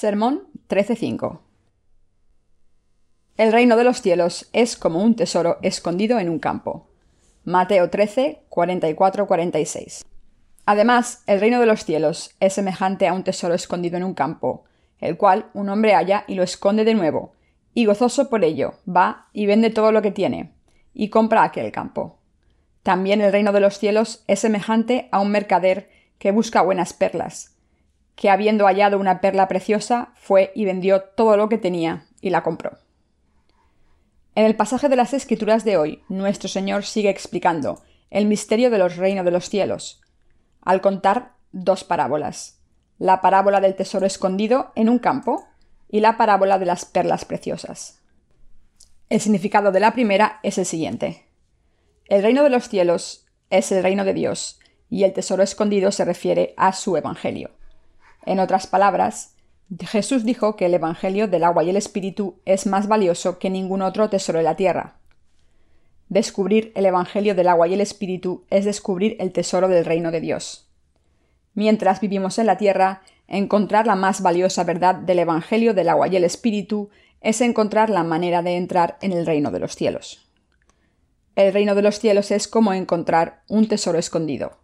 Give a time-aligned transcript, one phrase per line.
[0.00, 1.40] Sermón 13:5
[3.36, 6.88] El reino de los cielos es como un tesoro escondido en un campo.
[7.44, 10.02] Mateo 13, 44-46.
[10.64, 14.64] Además, el reino de los cielos es semejante a un tesoro escondido en un campo,
[15.00, 17.34] el cual un hombre halla y lo esconde de nuevo,
[17.74, 20.54] y gozoso por ello, va y vende todo lo que tiene,
[20.94, 22.16] y compra aquel campo.
[22.82, 27.49] También el reino de los cielos es semejante a un mercader que busca buenas perlas,
[28.20, 32.42] que habiendo hallado una perla preciosa, fue y vendió todo lo que tenía y la
[32.42, 32.76] compró.
[34.34, 38.76] En el pasaje de las Escrituras de hoy, nuestro Señor sigue explicando el misterio de
[38.76, 40.02] los reinos de los cielos,
[40.60, 42.60] al contar dos parábolas,
[42.98, 45.46] la parábola del tesoro escondido en un campo
[45.88, 48.02] y la parábola de las perlas preciosas.
[49.08, 51.26] El significado de la primera es el siguiente.
[52.04, 56.04] El reino de los cielos es el reino de Dios, y el tesoro escondido se
[56.04, 57.52] refiere a su Evangelio.
[58.26, 59.34] En otras palabras,
[59.78, 63.82] Jesús dijo que el Evangelio del agua y el Espíritu es más valioso que ningún
[63.82, 64.96] otro tesoro de la tierra.
[66.08, 70.20] Descubrir el Evangelio del agua y el Espíritu es descubrir el tesoro del reino de
[70.20, 70.68] Dios.
[71.54, 76.16] Mientras vivimos en la tierra, encontrar la más valiosa verdad del Evangelio del agua y
[76.16, 76.90] el Espíritu
[77.20, 80.28] es encontrar la manera de entrar en el reino de los cielos.
[81.36, 84.58] El reino de los cielos es como encontrar un tesoro escondido.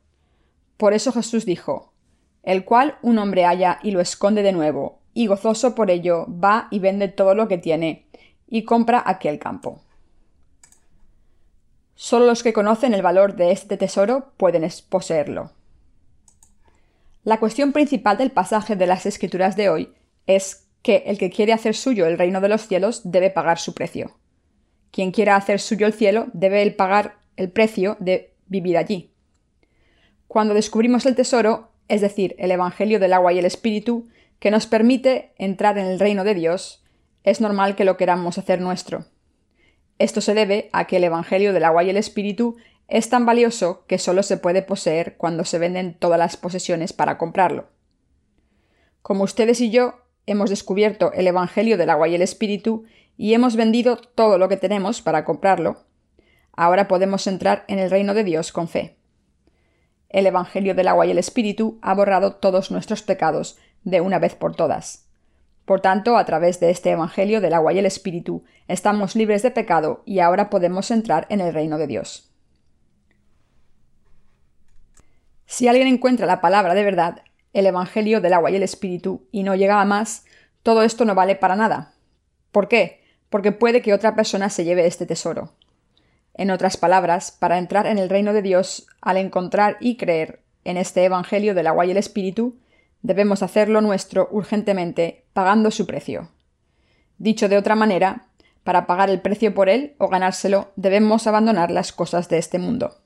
[0.76, 1.92] Por eso Jesús dijo,
[2.47, 6.69] el cual un hombre halla y lo esconde de nuevo, y gozoso por ello va
[6.70, 8.06] y vende todo lo que tiene,
[8.48, 9.83] y compra aquel campo.
[11.97, 15.50] Solo los que conocen el valor de este tesoro pueden poseerlo.
[17.25, 19.92] La cuestión principal del pasaje de las Escrituras de hoy
[20.28, 23.75] es que el que quiere hacer suyo el reino de los cielos debe pagar su
[23.75, 24.12] precio.
[24.92, 29.10] Quien quiera hacer suyo el cielo debe pagar el precio de vivir allí.
[30.28, 34.08] Cuando descubrimos el tesoro, es decir, el Evangelio del agua y el Espíritu,
[34.38, 36.84] que nos permite entrar en el reino de Dios,
[37.22, 39.06] es normal que lo queramos hacer nuestro.
[39.98, 42.56] Esto se debe a que el Evangelio del agua y el Espíritu
[42.88, 47.19] es tan valioso que solo se puede poseer cuando se venden todas las posesiones para
[47.19, 47.69] comprarlo.
[49.02, 52.84] Como ustedes y yo hemos descubierto el Evangelio del agua y el Espíritu
[53.16, 55.84] y hemos vendido todo lo que tenemos para comprarlo,
[56.52, 58.95] ahora podemos entrar en el reino de Dios con fe.
[60.09, 64.34] El Evangelio del agua y el Espíritu ha borrado todos nuestros pecados de una vez
[64.34, 65.06] por todas.
[65.65, 69.50] Por tanto, a través de este Evangelio del agua y el Espíritu, estamos libres de
[69.50, 72.31] pecado y ahora podemos entrar en el reino de Dios.
[75.47, 79.43] Si alguien encuentra la palabra de verdad, el Evangelio del agua y el Espíritu, y
[79.43, 80.25] no llega a más,
[80.62, 81.94] todo esto no vale para nada.
[82.53, 83.03] ¿Por qué?
[83.28, 85.53] Porque puede que otra persona se lleve este tesoro.
[86.38, 90.76] En otras palabras, para entrar en el reino de Dios, al encontrar y creer en
[90.76, 92.58] este Evangelio del agua y el Espíritu,
[93.00, 96.28] debemos hacerlo nuestro urgentemente, pagando su precio.
[97.16, 98.26] Dicho de otra manera,
[98.64, 103.00] para pagar el precio por él o ganárselo, debemos abandonar las cosas de este mundo.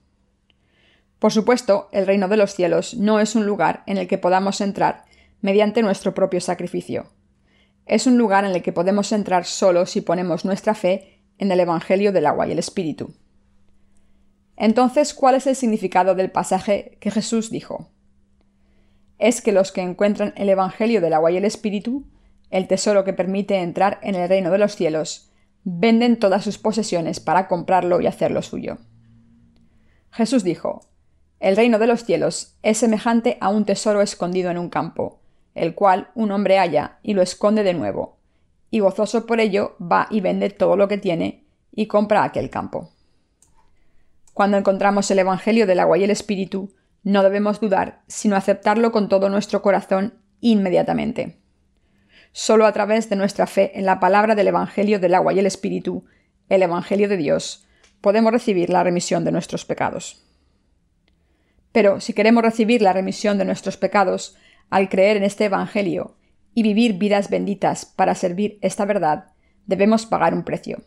[1.21, 4.61] Por supuesto, el reino de los cielos no es un lugar en el que podamos
[4.61, 5.05] entrar
[5.41, 7.07] mediante nuestro propio sacrificio.
[7.87, 11.61] Es un lugar en el que podemos entrar solo si ponemos nuestra fe en el
[11.61, 13.15] Evangelio del agua y el Espíritu.
[14.61, 17.89] Entonces, ¿cuál es el significado del pasaje que Jesús dijo?
[19.19, 22.05] Es que los que encuentran el Evangelio del agua y el Espíritu,
[22.51, 25.31] el tesoro que permite entrar en el reino de los cielos,
[25.65, 28.77] venden todas sus posesiones para comprarlo y hacerlo suyo.
[30.11, 30.83] Jesús dijo,
[31.39, 35.21] El reino de los cielos es semejante a un tesoro escondido en un campo,
[35.55, 38.19] el cual un hombre halla y lo esconde de nuevo,
[38.71, 42.91] y gozoso por ello va y vende todo lo que tiene y compra aquel campo.
[44.41, 49.11] Cuando encontramos el Evangelio del agua y el Espíritu, no debemos dudar, sino aceptarlo con
[49.11, 51.43] todo nuestro corazón inmediatamente.
[52.33, 55.45] Solo a través de nuestra fe en la palabra del Evangelio del agua y el
[55.45, 56.07] Espíritu,
[56.49, 57.67] el Evangelio de Dios,
[58.01, 60.25] podemos recibir la remisión de nuestros pecados.
[61.73, 64.39] Pero si queremos recibir la remisión de nuestros pecados,
[64.71, 66.17] al creer en este Evangelio
[66.55, 69.35] y vivir vidas benditas para servir esta verdad,
[69.67, 70.83] debemos pagar un precio.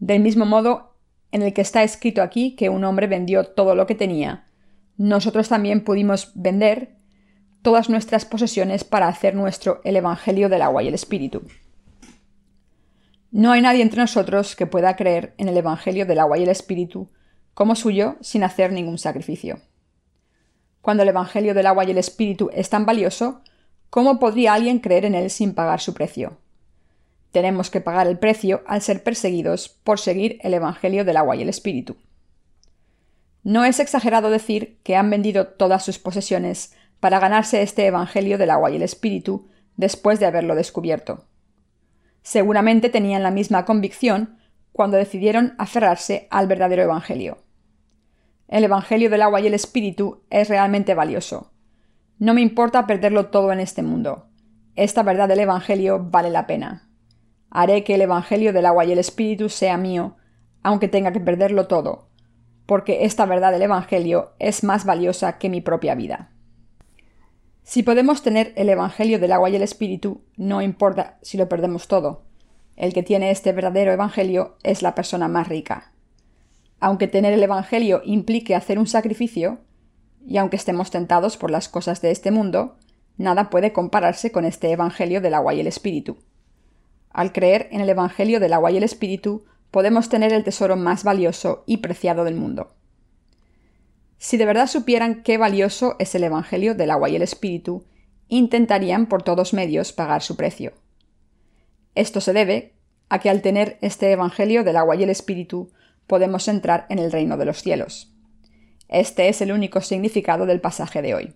[0.00, 0.95] Del mismo modo
[1.36, 4.46] en el que está escrito aquí que un hombre vendió todo lo que tenía,
[4.96, 6.96] nosotros también pudimos vender
[7.62, 11.42] todas nuestras posesiones para hacer nuestro el Evangelio del agua y el Espíritu.
[13.30, 16.48] No hay nadie entre nosotros que pueda creer en el Evangelio del agua y el
[16.48, 17.10] Espíritu
[17.54, 19.60] como suyo sin hacer ningún sacrificio.
[20.80, 23.42] Cuando el Evangelio del agua y el Espíritu es tan valioso,
[23.90, 26.38] ¿Cómo podría alguien creer en él sin pagar su precio?
[27.36, 31.42] Tenemos que pagar el precio al ser perseguidos por seguir el Evangelio del agua y
[31.42, 31.98] el Espíritu.
[33.42, 38.48] No es exagerado decir que han vendido todas sus posesiones para ganarse este Evangelio del
[38.48, 41.26] agua y el Espíritu, después de haberlo descubierto.
[42.22, 44.38] Seguramente tenían la misma convicción
[44.72, 47.44] cuando decidieron aferrarse al verdadero Evangelio.
[48.48, 51.52] El Evangelio del agua y el Espíritu es realmente valioso.
[52.18, 54.30] No me importa perderlo todo en este mundo.
[54.74, 56.85] Esta verdad del Evangelio vale la pena.
[57.50, 60.16] Haré que el Evangelio del agua y el Espíritu sea mío,
[60.62, 62.08] aunque tenga que perderlo todo,
[62.66, 66.30] porque esta verdad del Evangelio es más valiosa que mi propia vida.
[67.62, 71.88] Si podemos tener el Evangelio del agua y el Espíritu, no importa si lo perdemos
[71.88, 72.22] todo.
[72.76, 75.92] El que tiene este verdadero Evangelio es la persona más rica.
[76.78, 79.58] Aunque tener el Evangelio implique hacer un sacrificio,
[80.24, 82.76] y aunque estemos tentados por las cosas de este mundo,
[83.16, 86.18] nada puede compararse con este Evangelio del agua y el Espíritu.
[87.16, 91.02] Al creer en el Evangelio del agua y el Espíritu, podemos tener el tesoro más
[91.02, 92.74] valioso y preciado del mundo.
[94.18, 97.86] Si de verdad supieran qué valioso es el Evangelio del agua y el Espíritu,
[98.28, 100.74] intentarían por todos medios pagar su precio.
[101.94, 102.74] Esto se debe
[103.08, 105.72] a que al tener este Evangelio del agua y el Espíritu
[106.06, 108.12] podemos entrar en el reino de los cielos.
[108.88, 111.34] Este es el único significado del pasaje de hoy.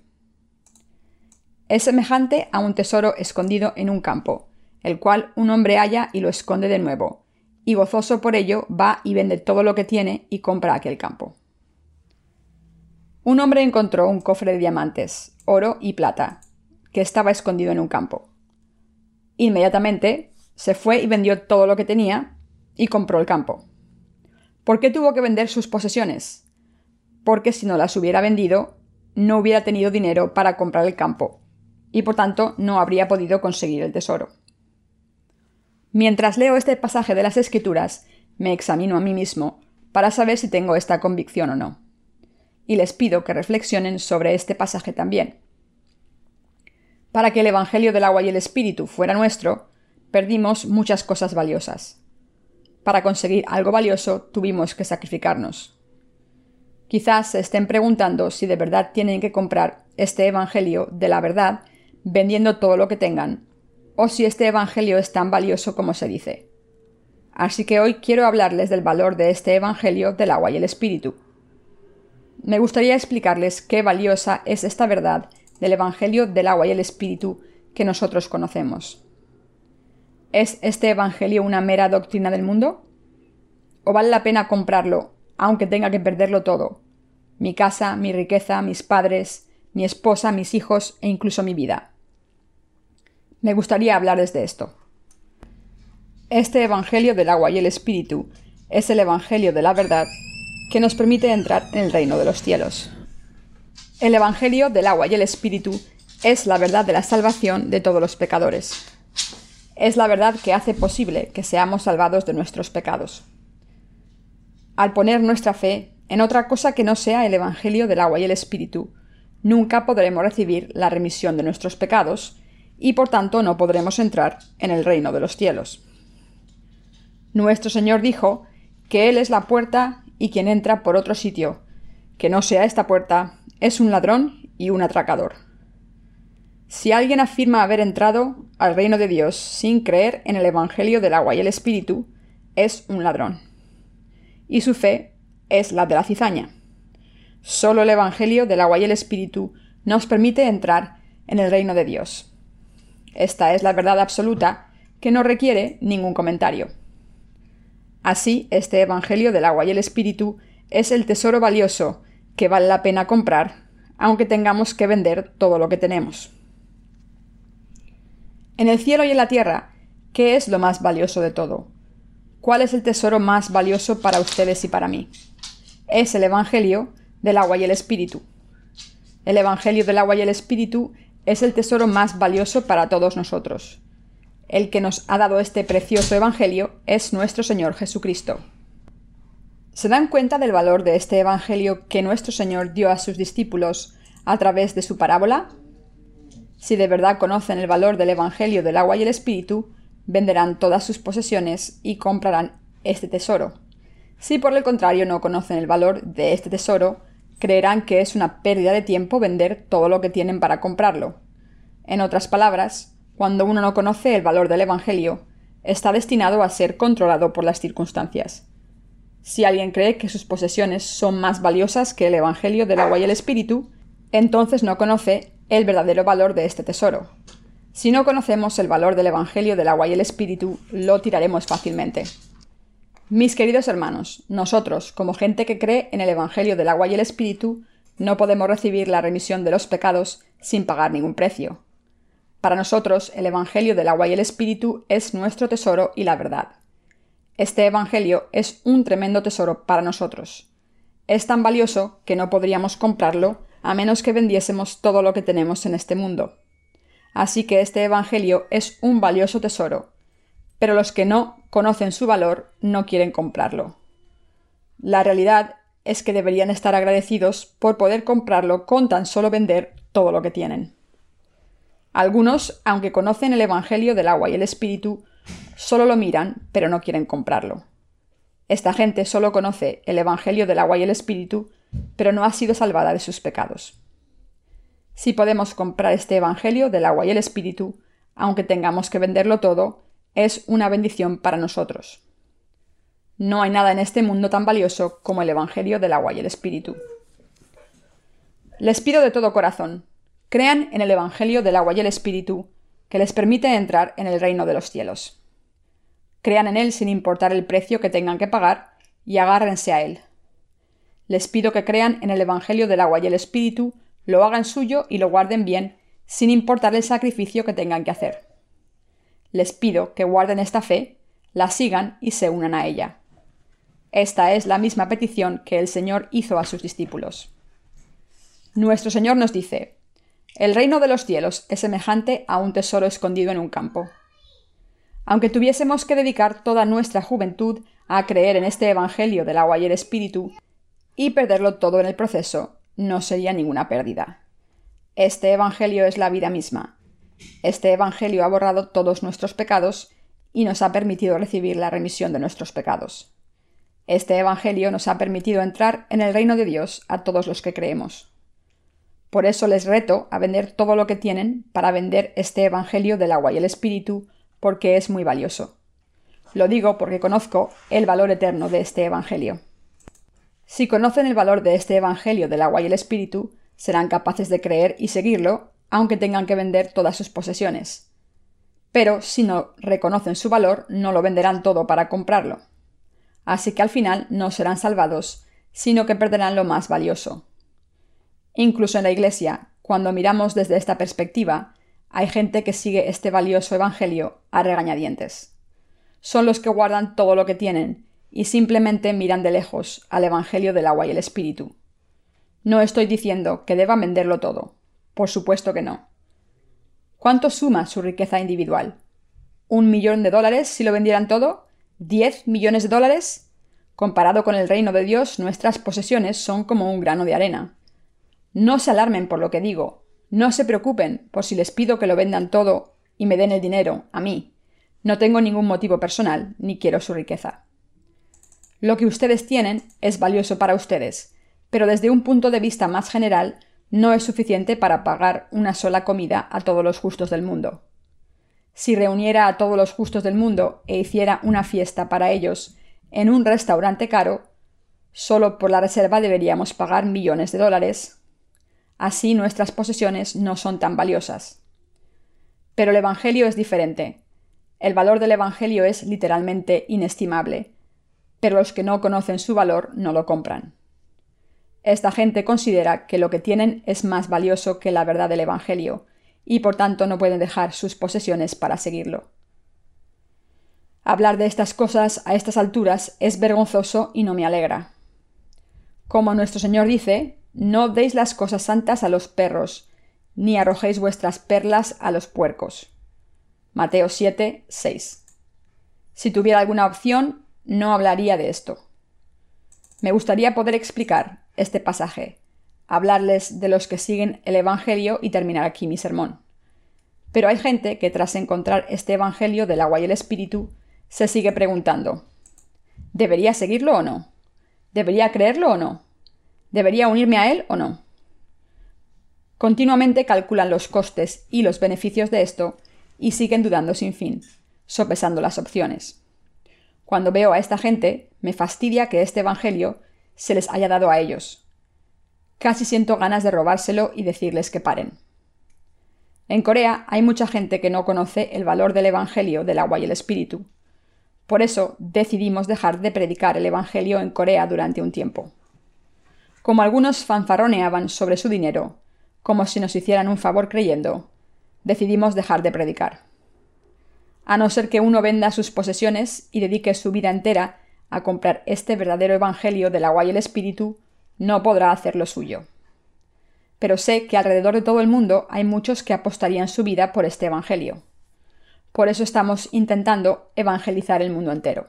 [1.70, 4.49] Es semejante a un tesoro escondido en un campo,
[4.82, 7.24] el cual un hombre halla y lo esconde de nuevo,
[7.64, 11.36] y gozoso por ello va y vende todo lo que tiene y compra aquel campo.
[13.22, 16.40] Un hombre encontró un cofre de diamantes, oro y plata,
[16.92, 18.30] que estaba escondido en un campo.
[19.36, 22.36] Inmediatamente se fue y vendió todo lo que tenía
[22.76, 23.64] y compró el campo.
[24.64, 26.46] ¿Por qué tuvo que vender sus posesiones?
[27.24, 28.78] Porque si no las hubiera vendido,
[29.14, 31.40] no hubiera tenido dinero para comprar el campo,
[31.92, 34.30] y por tanto no habría podido conseguir el tesoro.
[35.92, 38.06] Mientras leo este pasaje de las Escrituras,
[38.38, 39.60] me examino a mí mismo
[39.92, 41.80] para saber si tengo esta convicción o no.
[42.66, 45.40] Y les pido que reflexionen sobre este pasaje también.
[47.10, 49.70] Para que el Evangelio del agua y el Espíritu fuera nuestro,
[50.12, 52.00] perdimos muchas cosas valiosas.
[52.84, 55.76] Para conseguir algo valioso tuvimos que sacrificarnos.
[56.86, 61.60] Quizás se estén preguntando si de verdad tienen que comprar este Evangelio de la verdad
[62.04, 63.49] vendiendo todo lo que tengan
[64.02, 66.48] o si este Evangelio es tan valioso como se dice.
[67.34, 71.16] Así que hoy quiero hablarles del valor de este Evangelio del agua y el Espíritu.
[72.42, 75.28] Me gustaría explicarles qué valiosa es esta verdad
[75.60, 77.42] del Evangelio del agua y el Espíritu
[77.74, 79.04] que nosotros conocemos.
[80.32, 82.86] ¿Es este Evangelio una mera doctrina del mundo?
[83.84, 86.80] ¿O vale la pena comprarlo, aunque tenga que perderlo todo?
[87.38, 91.89] Mi casa, mi riqueza, mis padres, mi esposa, mis hijos e incluso mi vida.
[93.42, 94.74] Me gustaría hablarles de esto.
[96.28, 98.28] Este Evangelio del agua y el Espíritu
[98.68, 100.06] es el Evangelio de la verdad
[100.70, 102.90] que nos permite entrar en el reino de los cielos.
[104.00, 105.80] El Evangelio del agua y el Espíritu
[106.22, 108.84] es la verdad de la salvación de todos los pecadores.
[109.74, 113.24] Es la verdad que hace posible que seamos salvados de nuestros pecados.
[114.76, 118.24] Al poner nuestra fe en otra cosa que no sea el Evangelio del agua y
[118.24, 118.92] el Espíritu,
[119.42, 122.39] nunca podremos recibir la remisión de nuestros pecados
[122.80, 125.84] y por tanto no podremos entrar en el reino de los cielos.
[127.32, 128.46] Nuestro Señor dijo
[128.88, 131.60] que Él es la puerta y quien entra por otro sitio,
[132.18, 135.34] que no sea esta puerta, es un ladrón y un atracador.
[136.66, 141.14] Si alguien afirma haber entrado al reino de Dios sin creer en el Evangelio del
[141.14, 142.08] agua y el Espíritu,
[142.56, 143.40] es un ladrón.
[144.48, 145.14] Y su fe
[145.48, 146.50] es la de la cizaña.
[147.42, 149.52] Solo el Evangelio del agua y el Espíritu
[149.84, 150.96] nos permite entrar
[151.26, 152.29] en el reino de Dios.
[153.20, 156.68] Esta es la verdad absoluta que no requiere ningún comentario.
[158.02, 160.38] Así, este Evangelio del agua y el Espíritu
[160.70, 162.02] es el tesoro valioso
[162.34, 163.66] que vale la pena comprar,
[163.98, 166.32] aunque tengamos que vender todo lo que tenemos.
[168.56, 169.74] En el cielo y en la tierra,
[170.14, 171.68] ¿qué es lo más valioso de todo?
[172.40, 175.10] ¿Cuál es el tesoro más valioso para ustedes y para mí?
[175.88, 178.22] Es el Evangelio del agua y el Espíritu.
[179.26, 180.94] El Evangelio del agua y el Espíritu
[181.26, 183.80] es el tesoro más valioso para todos nosotros.
[184.48, 188.40] El que nos ha dado este precioso Evangelio es nuestro Señor Jesucristo.
[189.72, 193.94] ¿Se dan cuenta del valor de este Evangelio que nuestro Señor dio a sus discípulos
[194.24, 195.50] a través de su parábola?
[196.58, 199.72] Si de verdad conocen el valor del Evangelio del agua y el Espíritu,
[200.06, 203.54] venderán todas sus posesiones y comprarán este tesoro.
[204.18, 207.00] Si por el contrario no conocen el valor de este tesoro,
[207.40, 211.18] creerán que es una pérdida de tiempo vender todo lo que tienen para comprarlo.
[211.84, 215.26] En otras palabras, cuando uno no conoce el valor del Evangelio,
[215.64, 218.46] está destinado a ser controlado por las circunstancias.
[219.22, 223.04] Si alguien cree que sus posesiones son más valiosas que el Evangelio del agua y
[223.04, 223.70] el Espíritu,
[224.12, 227.08] entonces no conoce el verdadero valor de este tesoro.
[227.72, 232.04] Si no conocemos el valor del Evangelio del agua y el Espíritu, lo tiraremos fácilmente.
[233.10, 237.00] Mis queridos hermanos, nosotros, como gente que cree en el Evangelio del agua y el
[237.00, 237.64] Espíritu,
[237.98, 241.58] no podemos recibir la remisión de los pecados sin pagar ningún precio.
[242.40, 246.50] Para nosotros, el Evangelio del agua y el Espíritu es nuestro tesoro y la verdad.
[247.36, 250.48] Este Evangelio es un tremendo tesoro para nosotros.
[251.08, 255.66] Es tan valioso que no podríamos comprarlo a menos que vendiésemos todo lo que tenemos
[255.66, 256.38] en este mundo.
[257.12, 259.90] Así que este Evangelio es un valioso tesoro,
[260.60, 263.78] pero los que no conocen su valor no quieren comprarlo.
[264.78, 270.12] La realidad es que deberían estar agradecidos por poder comprarlo con tan solo vender todo
[270.12, 270.74] lo que tienen.
[271.92, 275.02] Algunos, aunque conocen el Evangelio del agua y el Espíritu,
[275.56, 277.64] solo lo miran, pero no quieren comprarlo.
[278.46, 281.50] Esta gente solo conoce el Evangelio del agua y el Espíritu,
[281.96, 283.80] pero no ha sido salvada de sus pecados.
[284.94, 287.80] Si podemos comprar este Evangelio del agua y el Espíritu,
[288.14, 292.02] aunque tengamos que venderlo todo, es una bendición para nosotros.
[293.18, 296.26] No hay nada en este mundo tan valioso como el Evangelio del agua y el
[296.26, 296.76] Espíritu.
[298.58, 299.84] Les pido de todo corazón,
[300.28, 302.48] crean en el Evangelio del agua y el Espíritu,
[302.88, 305.20] que les permite entrar en el reino de los cielos.
[306.22, 308.72] Crean en él sin importar el precio que tengan que pagar
[309.04, 310.00] y agárrense a él.
[311.06, 313.74] Les pido que crean en el Evangelio del agua y el Espíritu
[314.06, 315.76] lo hagan suyo y lo guarden bien,
[316.06, 318.29] sin importar el sacrificio que tengan que hacer.
[319.32, 320.98] Les pido que guarden esta fe,
[321.32, 322.98] la sigan y se unan a ella.
[323.92, 327.32] Esta es la misma petición que el Señor hizo a sus discípulos.
[328.54, 329.76] Nuestro Señor nos dice,
[330.36, 333.88] El reino de los cielos es semejante a un tesoro escondido en un campo.
[335.04, 339.66] Aunque tuviésemos que dedicar toda nuestra juventud a creer en este Evangelio del agua y
[339.66, 340.32] el Espíritu,
[340.94, 344.22] y perderlo todo en el proceso, no sería ninguna pérdida.
[344.96, 346.79] Este Evangelio es la vida misma.
[347.42, 349.90] Este Evangelio ha borrado todos nuestros pecados
[350.32, 353.12] y nos ha permitido recibir la remisión de nuestros pecados.
[353.86, 357.54] Este Evangelio nos ha permitido entrar en el reino de Dios a todos los que
[357.54, 358.12] creemos.
[359.10, 363.10] Por eso les reto a vender todo lo que tienen para vender este Evangelio del
[363.10, 364.06] agua y el Espíritu,
[364.38, 365.56] porque es muy valioso.
[366.32, 369.40] Lo digo porque conozco el valor eterno de este Evangelio.
[370.46, 374.40] Si conocen el valor de este Evangelio del agua y el Espíritu, serán capaces de
[374.40, 377.90] creer y seguirlo, aunque tengan que vender todas sus posesiones.
[378.72, 382.40] Pero si no reconocen su valor, no lo venderán todo para comprarlo.
[383.24, 387.26] Así que al final no serán salvados, sino que perderán lo más valioso.
[388.34, 391.54] Incluso en la Iglesia, cuando miramos desde esta perspectiva,
[391.88, 395.34] hay gente que sigue este valioso Evangelio a regañadientes.
[396.00, 400.52] Son los que guardan todo lo que tienen y simplemente miran de lejos al Evangelio
[400.52, 401.56] del agua y el Espíritu.
[402.42, 404.54] No estoy diciendo que deba venderlo todo.
[405.00, 405.88] Por supuesto que no.
[406.98, 408.74] ¿Cuánto suma su riqueza individual?
[409.48, 411.46] ¿Un millón de dólares si lo vendieran todo?
[411.78, 413.30] ¿Diez millones de dólares?
[413.76, 417.56] Comparado con el reino de Dios, nuestras posesiones son como un grano de arena.
[418.34, 419.86] No se alarmen por lo que digo.
[420.10, 423.40] No se preocupen por si les pido que lo vendan todo y me den el
[423.40, 424.34] dinero, a mí.
[424.82, 427.46] No tengo ningún motivo personal, ni quiero su riqueza.
[428.60, 431.14] Lo que ustedes tienen es valioso para ustedes,
[431.48, 433.38] pero desde un punto de vista más general
[433.70, 437.62] no es suficiente para pagar una sola comida a todos los justos del mundo.
[438.52, 442.56] Si reuniera a todos los justos del mundo e hiciera una fiesta para ellos
[442.90, 444.22] en un restaurante caro,
[444.92, 448.02] solo por la reserva deberíamos pagar millones de dólares.
[448.76, 451.42] Así nuestras posesiones no son tan valiosas.
[452.54, 454.02] Pero el Evangelio es diferente.
[454.58, 457.54] El valor del Evangelio es literalmente inestimable
[458.20, 460.54] pero los que no conocen su valor no lo compran.
[461.62, 465.86] Esta gente considera que lo que tienen es más valioso que la verdad del Evangelio,
[466.24, 469.10] y por tanto no pueden dejar sus posesiones para seguirlo.
[470.84, 474.72] Hablar de estas cosas a estas alturas es vergonzoso y no me alegra.
[475.88, 479.68] Como nuestro Señor dice, no deis las cosas santas a los perros,
[480.14, 482.70] ni arrojéis vuestras perlas a los puercos.
[483.52, 485.04] Mateo 7, 6.
[485.94, 488.66] Si tuviera alguna opción, no hablaría de esto.
[489.80, 492.18] Me gustaría poder explicar este pasaje,
[492.66, 496.20] hablarles de los que siguen el Evangelio y terminar aquí mi sermón.
[497.12, 500.50] Pero hay gente que tras encontrar este Evangelio del agua y el Espíritu,
[500.88, 502.04] se sigue preguntando
[502.92, 504.12] ¿Debería seguirlo o no?
[504.72, 505.82] ¿Debería creerlo o no?
[506.50, 507.82] ¿Debería unirme a él o no?
[509.38, 512.58] Continuamente calculan los costes y los beneficios de esto
[512.98, 514.22] y siguen dudando sin fin,
[514.66, 516.02] sopesando las opciones.
[516.84, 519.80] Cuando veo a esta gente, me fastidia que este Evangelio
[520.20, 521.46] se les haya dado a ellos.
[522.36, 524.92] Casi siento ganas de robárselo y decirles que paren.
[526.28, 529.84] En Corea hay mucha gente que no conoce el valor del Evangelio del agua y
[529.84, 530.44] el Espíritu.
[531.26, 535.32] Por eso decidimos dejar de predicar el Evangelio en Corea durante un tiempo.
[536.42, 538.76] Como algunos fanfarroneaban sobre su dinero,
[539.22, 541.08] como si nos hicieran un favor creyendo,
[541.64, 543.04] decidimos dejar de predicar.
[544.26, 547.59] A no ser que uno venda sus posesiones y dedique su vida entera
[547.90, 550.78] a comprar este verdadero Evangelio del agua y el Espíritu,
[551.18, 552.44] no podrá hacer lo suyo
[553.60, 557.04] pero sé que alrededor de todo el mundo hay muchos que apostarían su vida por
[557.04, 557.82] este Evangelio.
[558.72, 561.66] Por eso estamos intentando evangelizar el mundo entero.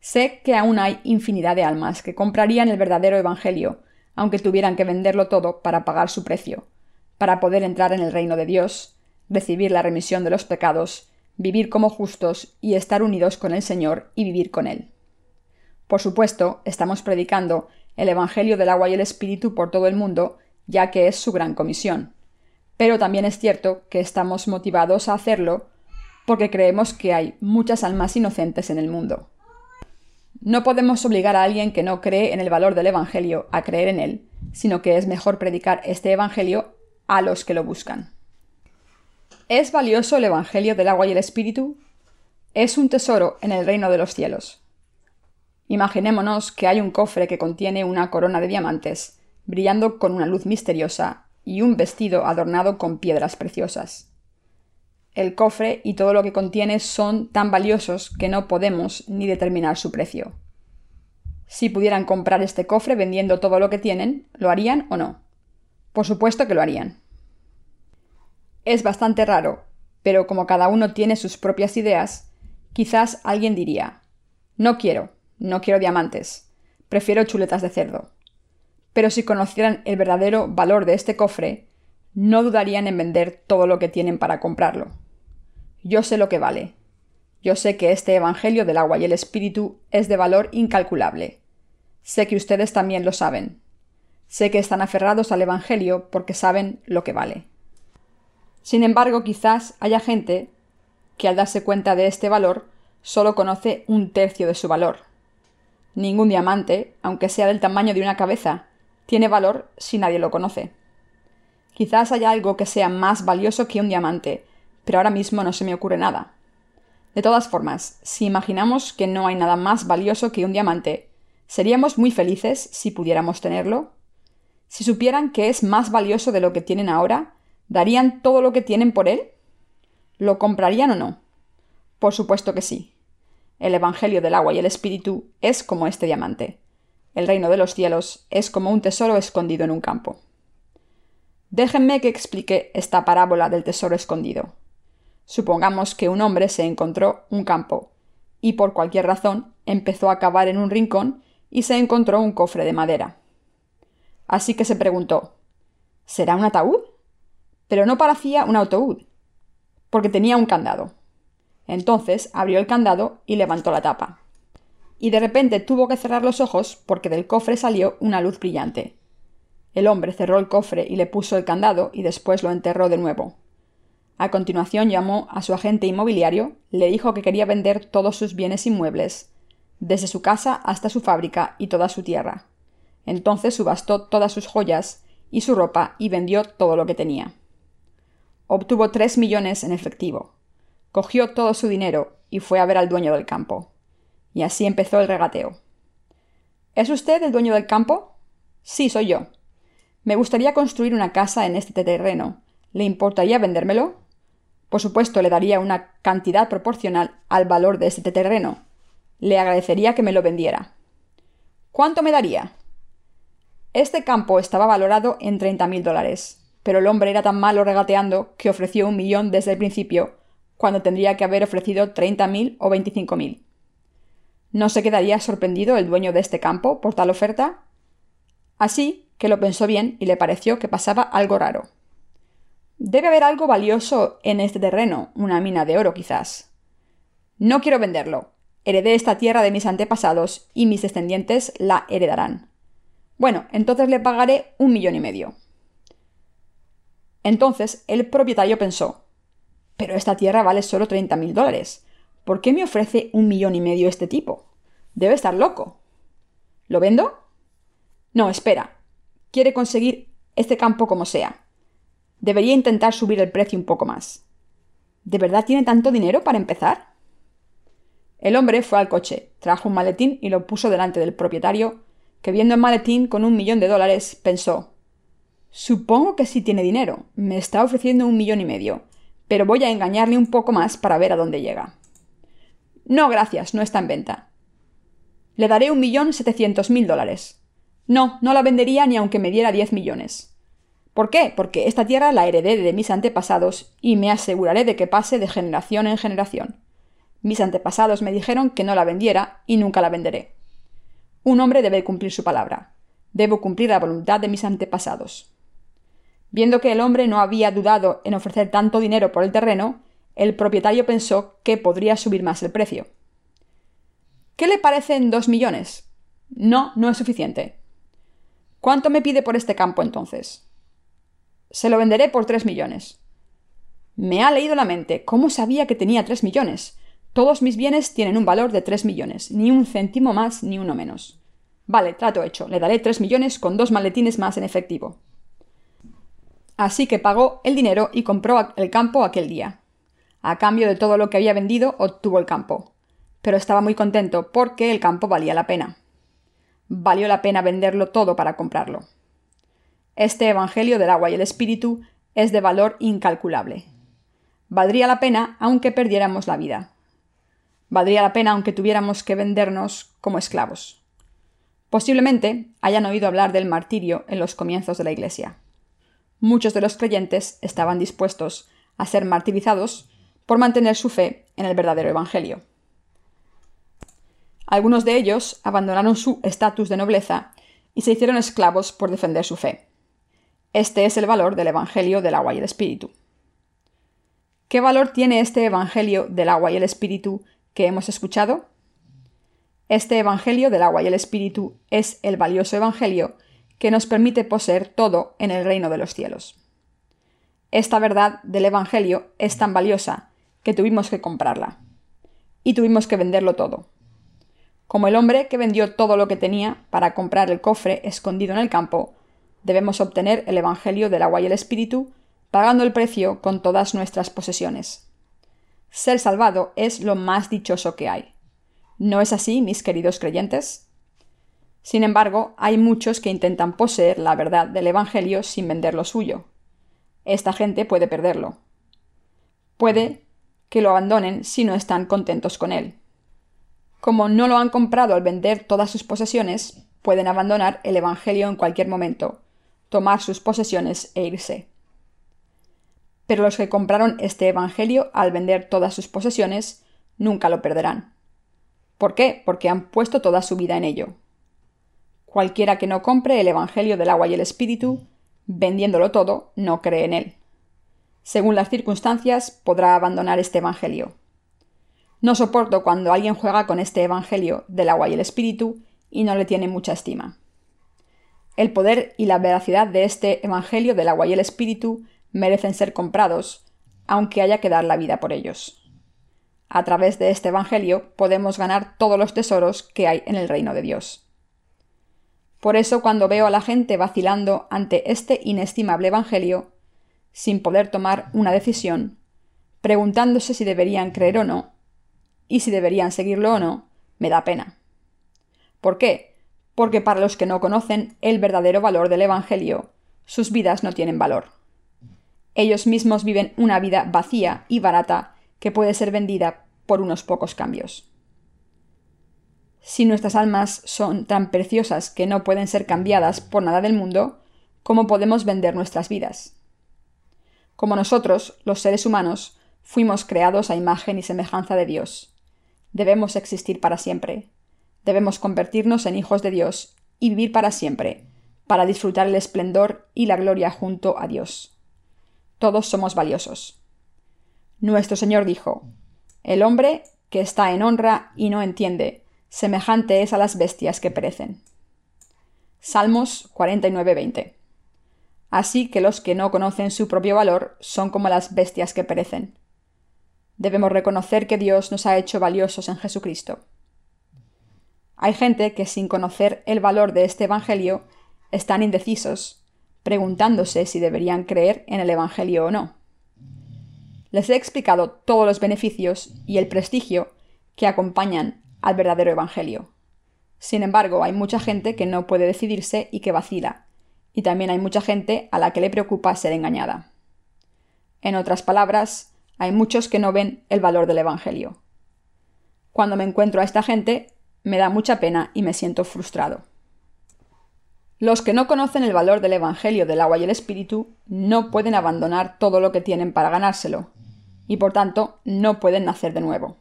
[0.00, 3.80] Sé que aún hay infinidad de almas que comprarían el verdadero Evangelio,
[4.14, 6.66] aunque tuvieran que venderlo todo para pagar su precio,
[7.18, 8.96] para poder entrar en el reino de Dios,
[9.28, 14.10] recibir la remisión de los pecados, vivir como justos y estar unidos con el Señor
[14.14, 14.88] y vivir con Él.
[15.88, 20.38] Por supuesto, estamos predicando el Evangelio del agua y el Espíritu por todo el mundo
[20.68, 22.12] ya que es su gran comisión.
[22.76, 25.66] Pero también es cierto que estamos motivados a hacerlo
[26.26, 29.30] porque creemos que hay muchas almas inocentes en el mundo.
[30.40, 33.88] No podemos obligar a alguien que no cree en el valor del Evangelio a creer
[33.88, 36.76] en él, sino que es mejor predicar este Evangelio
[37.06, 38.12] a los que lo buscan.
[39.48, 41.78] ¿Es valioso el Evangelio del agua y el Espíritu?
[42.52, 44.60] Es un tesoro en el reino de los cielos.
[45.68, 50.46] Imaginémonos que hay un cofre que contiene una corona de diamantes, brillando con una luz
[50.46, 54.12] misteriosa, y un vestido adornado con piedras preciosas.
[55.14, 59.78] El cofre y todo lo que contiene son tan valiosos que no podemos ni determinar
[59.78, 60.32] su precio.
[61.46, 65.22] Si pudieran comprar este cofre vendiendo todo lo que tienen, ¿lo harían o no?
[65.92, 67.00] Por supuesto que lo harían.
[68.66, 69.64] Es bastante raro,
[70.02, 72.30] pero como cada uno tiene sus propias ideas,
[72.74, 74.02] quizás alguien diría
[74.58, 76.50] No quiero, no quiero diamantes,
[76.88, 78.10] prefiero chuletas de cerdo
[78.98, 81.68] pero si conocieran el verdadero valor de este cofre,
[82.14, 84.88] no dudarían en vender todo lo que tienen para comprarlo.
[85.84, 86.74] Yo sé lo que vale.
[87.40, 91.38] Yo sé que este Evangelio del agua y el Espíritu es de valor incalculable.
[92.02, 93.60] Sé que ustedes también lo saben.
[94.26, 97.44] Sé que están aferrados al Evangelio porque saben lo que vale.
[98.62, 100.50] Sin embargo, quizás haya gente
[101.16, 102.66] que al darse cuenta de este valor
[103.02, 105.07] solo conoce un tercio de su valor.
[105.98, 108.66] Ningún diamante, aunque sea del tamaño de una cabeza,
[109.06, 110.70] tiene valor si nadie lo conoce.
[111.74, 114.44] Quizás haya algo que sea más valioso que un diamante,
[114.84, 116.34] pero ahora mismo no se me ocurre nada.
[117.16, 121.08] De todas formas, si imaginamos que no hay nada más valioso que un diamante,
[121.48, 123.90] ¿seríamos muy felices si pudiéramos tenerlo?
[124.68, 127.34] Si supieran que es más valioso de lo que tienen ahora,
[127.66, 129.32] ¿darían todo lo que tienen por él?
[130.18, 131.18] ¿Lo comprarían o no?
[131.98, 132.94] Por supuesto que sí.
[133.58, 136.58] El Evangelio del agua y el Espíritu es como este diamante
[137.18, 140.20] el reino de los cielos es como un tesoro escondido en un campo.
[141.50, 144.52] Déjenme que explique esta parábola del tesoro escondido.
[145.24, 147.90] Supongamos que un hombre se encontró un campo
[148.40, 152.64] y por cualquier razón empezó a cavar en un rincón y se encontró un cofre
[152.64, 153.16] de madera.
[154.28, 155.34] Así que se preguntó
[156.06, 156.82] ¿Será un ataúd?
[157.66, 159.02] Pero no parecía un ataúd,
[159.90, 160.92] porque tenía un candado.
[161.68, 164.22] Entonces abrió el candado y levantó la tapa
[164.98, 168.96] y de repente tuvo que cerrar los ojos porque del cofre salió una luz brillante.
[169.74, 172.98] El hombre cerró el cofre y le puso el candado y después lo enterró de
[172.98, 173.34] nuevo.
[174.16, 178.66] A continuación llamó a su agente inmobiliario, le dijo que quería vender todos sus bienes
[178.66, 179.30] inmuebles,
[179.78, 182.46] desde su casa hasta su fábrica y toda su tierra.
[183.06, 187.34] Entonces subastó todas sus joyas y su ropa y vendió todo lo que tenía.
[188.48, 190.32] Obtuvo tres millones en efectivo.
[190.92, 193.72] Cogió todo su dinero y fue a ver al dueño del campo.
[194.34, 195.58] Y así empezó el regateo.
[196.74, 198.16] ¿Es usted el dueño del campo?
[198.62, 199.26] Sí, soy yo.
[200.04, 202.42] Me gustaría construir una casa en este terreno.
[202.72, 203.96] ¿Le importaría vendérmelo?
[204.68, 208.64] Por supuesto, le daría una cantidad proporcional al valor de este terreno.
[209.18, 210.74] Le agradecería que me lo vendiera.
[211.72, 212.52] ¿Cuánto me daría?
[213.72, 218.34] Este campo estaba valorado en treinta mil dólares, pero el hombre era tan malo regateando
[218.36, 220.17] que ofreció un millón desde el principio,
[220.58, 223.46] cuando tendría que haber ofrecido treinta mil o veinticinco mil.
[224.52, 227.62] ¿No se quedaría sorprendido el dueño de este campo por tal oferta?
[228.58, 231.68] Así que lo pensó bien y le pareció que pasaba algo raro.
[232.76, 236.50] Debe haber algo valioso en este terreno, una mina de oro quizás.
[237.38, 238.32] No quiero venderlo.
[238.64, 242.50] Heredé esta tierra de mis antepasados y mis descendientes la heredarán.
[243.16, 245.34] Bueno, entonces le pagaré un millón y medio.
[247.22, 249.04] Entonces el propietario pensó,
[249.78, 251.86] pero esta tierra vale solo treinta mil dólares.
[252.24, 254.44] ¿Por qué me ofrece un millón y medio este tipo?
[254.94, 255.78] Debe estar loco.
[256.66, 257.20] ¿Lo vendo?
[258.12, 258.76] No, espera.
[259.30, 261.46] Quiere conseguir este campo como sea.
[262.20, 264.26] Debería intentar subir el precio un poco más.
[265.04, 266.94] ¿De verdad tiene tanto dinero para empezar?
[268.18, 271.84] El hombre fue al coche, trajo un maletín y lo puso delante del propietario,
[272.20, 274.74] que viendo el maletín con un millón de dólares, pensó
[275.50, 277.04] Supongo que sí tiene dinero.
[277.14, 278.82] Me está ofreciendo un millón y medio,
[279.28, 281.74] pero voy a engañarle un poco más para ver a dónde llega.
[282.84, 284.30] No, gracias, no está en venta.
[285.36, 287.40] Le daré un millón setecientos mil dólares.
[287.86, 290.34] No, no la vendería ni aunque me diera diez millones.
[290.94, 291.32] ¿Por qué?
[291.36, 295.28] Porque esta tierra la heredé de mis antepasados y me aseguraré de que pase de
[295.28, 296.56] generación en generación.
[297.22, 300.34] Mis antepasados me dijeron que no la vendiera y nunca la venderé.
[301.22, 302.74] Un hombre debe cumplir su palabra.
[303.12, 305.37] Debo cumplir la voluntad de mis antepasados.
[306.30, 309.80] Viendo que el hombre no había dudado en ofrecer tanto dinero por el terreno,
[310.14, 312.86] el propietario pensó que podría subir más el precio.
[314.36, 315.88] ¿Qué le parecen dos millones?
[316.28, 317.58] No, no es suficiente.
[318.60, 320.48] ¿Cuánto me pide por este campo entonces?
[321.50, 323.00] Se lo venderé por tres millones.
[323.96, 325.04] Me ha leído la mente.
[325.04, 326.78] ¿Cómo sabía que tenía tres millones?
[327.12, 330.74] Todos mis bienes tienen un valor de tres millones, ni un céntimo más ni uno
[330.74, 331.20] menos.
[331.66, 332.48] Vale, trato hecho.
[332.48, 334.98] Le daré tres millones con dos maletines más en efectivo.
[336.58, 339.60] Así que pagó el dinero y compró el campo aquel día.
[340.22, 342.72] A cambio de todo lo que había vendido, obtuvo el campo.
[343.22, 345.76] Pero estaba muy contento porque el campo valía la pena.
[346.66, 348.80] Valió la pena venderlo todo para comprarlo.
[349.94, 351.82] Este Evangelio del agua y el Espíritu
[352.16, 353.64] es de valor incalculable.
[354.48, 356.72] Valdría la pena aunque perdiéramos la vida.
[357.68, 360.82] Valdría la pena aunque tuviéramos que vendernos como esclavos.
[361.70, 365.36] Posiblemente hayan oído hablar del martirio en los comienzos de la Iglesia.
[366.20, 369.88] Muchos de los creyentes estaban dispuestos a ser martirizados
[370.26, 372.42] por mantener su fe en el verdadero Evangelio.
[374.46, 377.32] Algunos de ellos abandonaron su estatus de nobleza
[377.74, 379.68] y se hicieron esclavos por defender su fe.
[380.52, 382.90] Este es el valor del Evangelio del agua y el Espíritu.
[384.48, 388.46] ¿Qué valor tiene este Evangelio del agua y el Espíritu que hemos escuchado?
[389.68, 393.16] Este Evangelio del agua y el Espíritu es el valioso Evangelio
[393.58, 396.36] que nos permite poseer todo en el reino de los cielos.
[397.50, 400.10] Esta verdad del Evangelio es tan valiosa
[400.42, 401.58] que tuvimos que comprarla.
[402.44, 403.66] Y tuvimos que venderlo todo.
[404.66, 408.38] Como el hombre que vendió todo lo que tenía para comprar el cofre escondido en
[408.38, 408.94] el campo,
[409.42, 411.90] debemos obtener el Evangelio del agua y el Espíritu,
[412.30, 414.86] pagando el precio con todas nuestras posesiones.
[415.70, 418.14] Ser salvado es lo más dichoso que hay.
[418.78, 420.67] ¿No es así, mis queridos creyentes?
[421.68, 426.24] Sin embargo, hay muchos que intentan poseer la verdad del Evangelio sin vender lo suyo.
[427.04, 428.38] Esta gente puede perderlo.
[429.58, 430.06] Puede
[430.48, 432.78] que lo abandonen si no están contentos con él.
[433.82, 438.36] Como no lo han comprado al vender todas sus posesiones, pueden abandonar el Evangelio en
[438.36, 439.20] cualquier momento,
[439.68, 441.48] tomar sus posesiones e irse.
[443.06, 446.64] Pero los que compraron este Evangelio al vender todas sus posesiones
[446.96, 447.92] nunca lo perderán.
[448.78, 449.22] ¿Por qué?
[449.26, 450.94] Porque han puesto toda su vida en ello.
[452.18, 454.80] Cualquiera que no compre el Evangelio del agua y el Espíritu,
[455.26, 457.14] vendiéndolo todo, no cree en él.
[458.02, 460.96] Según las circunstancias, podrá abandonar este Evangelio.
[462.00, 466.16] No soporto cuando alguien juega con este Evangelio del agua y el Espíritu y no
[466.16, 467.18] le tiene mucha estima.
[468.36, 472.72] El poder y la veracidad de este Evangelio del agua y el Espíritu merecen ser
[472.72, 473.44] comprados,
[473.86, 475.70] aunque haya que dar la vida por ellos.
[476.48, 480.52] A través de este Evangelio podemos ganar todos los tesoros que hay en el reino
[480.52, 481.07] de Dios.
[482.40, 486.52] Por eso cuando veo a la gente vacilando ante este inestimable Evangelio,
[487.12, 488.98] sin poder tomar una decisión,
[489.60, 491.52] preguntándose si deberían creer o no,
[492.28, 494.58] y si deberían seguirlo o no, me da pena.
[495.60, 496.08] ¿Por qué?
[496.58, 499.70] porque para los que no conocen el verdadero valor del Evangelio,
[500.06, 501.26] sus vidas no tienen valor.
[502.34, 507.36] Ellos mismos viven una vida vacía y barata que puede ser vendida por unos pocos
[507.36, 507.88] cambios.
[509.68, 514.18] Si nuestras almas son tan preciosas que no pueden ser cambiadas por nada del mundo,
[514.62, 516.32] ¿cómo podemos vender nuestras vidas?
[517.54, 522.14] Como nosotros, los seres humanos, fuimos creados a imagen y semejanza de Dios.
[522.72, 524.30] Debemos existir para siempre,
[524.86, 528.06] Debemos convertirnos en hijos de Dios y vivir para siempre,
[528.46, 531.58] para disfrutar el esplendor y la gloria junto a Dios.
[532.38, 533.60] Todos somos valiosos.
[534.60, 535.66] Nuestro Señor dijo,
[536.22, 540.90] El hombre que está en honra y no entiende, semejante es a las bestias que
[540.90, 541.42] perecen.
[542.60, 544.34] Salmos 49:20.
[545.30, 549.38] Así que los que no conocen su propio valor son como las bestias que perecen.
[550.36, 553.40] Debemos reconocer que Dios nos ha hecho valiosos en Jesucristo.
[554.96, 557.82] Hay gente que sin conocer el valor de este Evangelio
[558.32, 559.44] están indecisos,
[559.82, 562.74] preguntándose si deberían creer en el Evangelio o no.
[564.10, 567.12] Les he explicado todos los beneficios y el prestigio
[567.54, 569.70] que acompañan al verdadero Evangelio.
[570.38, 573.66] Sin embargo, hay mucha gente que no puede decidirse y que vacila,
[574.12, 576.92] y también hay mucha gente a la que le preocupa ser engañada.
[578.02, 581.62] En otras palabras, hay muchos que no ven el valor del Evangelio.
[582.72, 584.12] Cuando me encuentro a esta gente,
[584.44, 586.42] me da mucha pena y me siento frustrado.
[587.98, 591.74] Los que no conocen el valor del Evangelio del agua y el Espíritu no pueden
[591.74, 593.90] abandonar todo lo que tienen para ganárselo,
[594.46, 596.56] y por tanto no pueden nacer de nuevo.